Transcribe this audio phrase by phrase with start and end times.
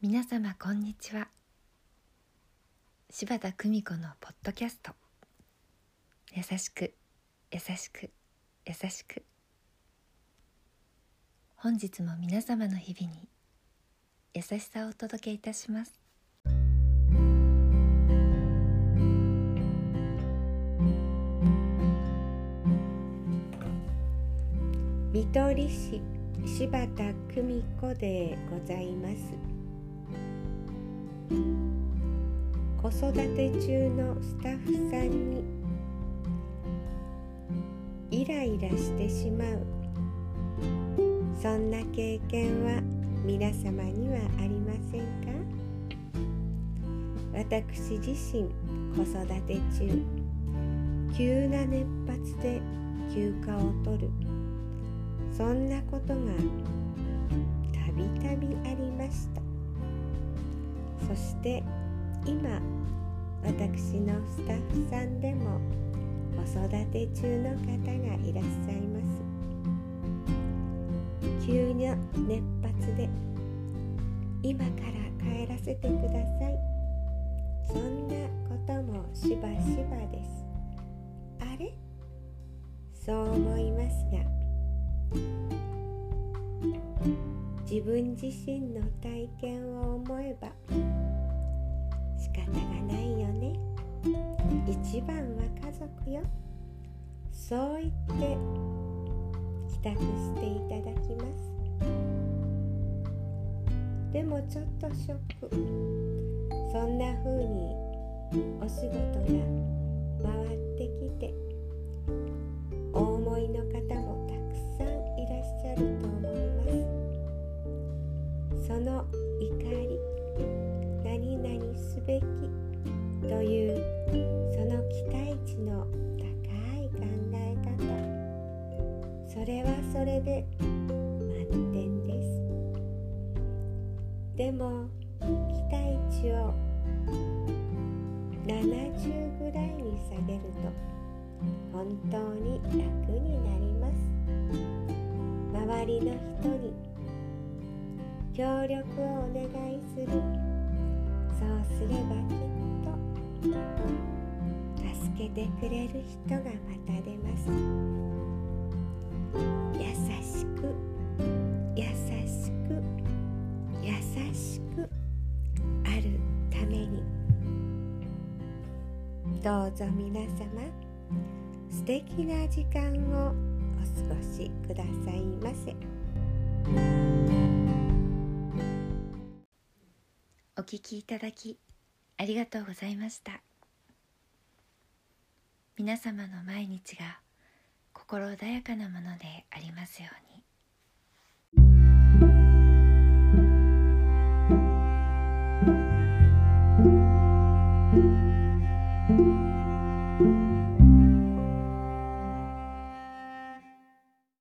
[0.00, 1.28] 皆様こんにちは。
[3.10, 4.92] 柴田久美子のポッドキャスト。
[6.34, 6.94] 優しく
[7.50, 8.10] 優しく
[8.66, 9.24] 優しく。
[11.56, 13.28] 本日も皆様の日々に
[14.34, 16.01] 優しさをお届けいたします。
[25.12, 26.00] 見取り師
[26.46, 29.34] 柴田久美子でございます。
[32.80, 35.44] 子育て中のスタッフさんに
[38.10, 39.66] イライラしてしまう。
[41.42, 42.80] そんな経験は
[43.22, 45.30] 皆様にはありませんか？
[47.34, 48.48] 私自身
[48.96, 50.02] 子育て中。
[51.14, 52.62] 急な熱発で
[53.14, 54.08] 休暇を取る。
[55.36, 56.20] そんなことが
[57.72, 59.40] たびたびありました。
[61.08, 61.62] そして
[62.24, 62.60] 今
[63.44, 65.60] 私のスタッフさんでも
[66.36, 69.22] 子育て中の方がいらっしゃいます。
[71.46, 73.08] 急な熱発で
[74.42, 76.56] 今から帰らせてください。
[77.66, 78.14] そんな
[78.48, 80.44] こともしばしばです。
[81.40, 81.74] あれ？
[82.94, 84.31] そう思いますが
[87.72, 90.48] 自分自身の体験を思えば
[92.18, 93.58] 仕方がないよね。
[94.68, 96.20] 一番は家族よ。
[97.32, 98.36] そう言って
[99.72, 101.40] 帰宅していただきます。
[104.12, 105.48] でもちょっとショック。
[106.72, 107.74] そんな風に
[108.60, 108.92] お仕事
[109.32, 109.41] が
[123.32, 123.76] という
[124.52, 125.86] その期待値の
[126.18, 126.22] 高
[126.76, 127.00] い考
[127.32, 127.72] え方
[129.26, 132.24] それはそれで満点です
[134.36, 134.86] でも
[135.18, 135.24] 期
[135.72, 136.54] 待値を
[138.46, 140.92] 70ぐらいに下げると
[141.72, 143.92] 本当に楽になります。
[145.54, 146.74] 周りの人に
[148.34, 150.21] 協力をお願いする。
[155.22, 156.50] けてくれる人がま
[156.86, 157.48] た出ます。
[159.78, 159.84] 優
[160.20, 160.74] しく
[161.76, 161.84] 優
[162.26, 162.82] しく
[163.82, 163.92] 優
[164.34, 164.88] しく
[165.84, 166.18] ある
[166.50, 167.02] ために。
[169.42, 170.28] どうぞ皆様
[171.68, 175.76] 素敵な時間をお過ごしくださいませ。
[180.56, 181.58] お聞きいただき
[182.18, 183.51] ありがとうございました。
[185.78, 187.18] 皆様の毎日が
[187.94, 190.32] 心穏やかなものでありますように。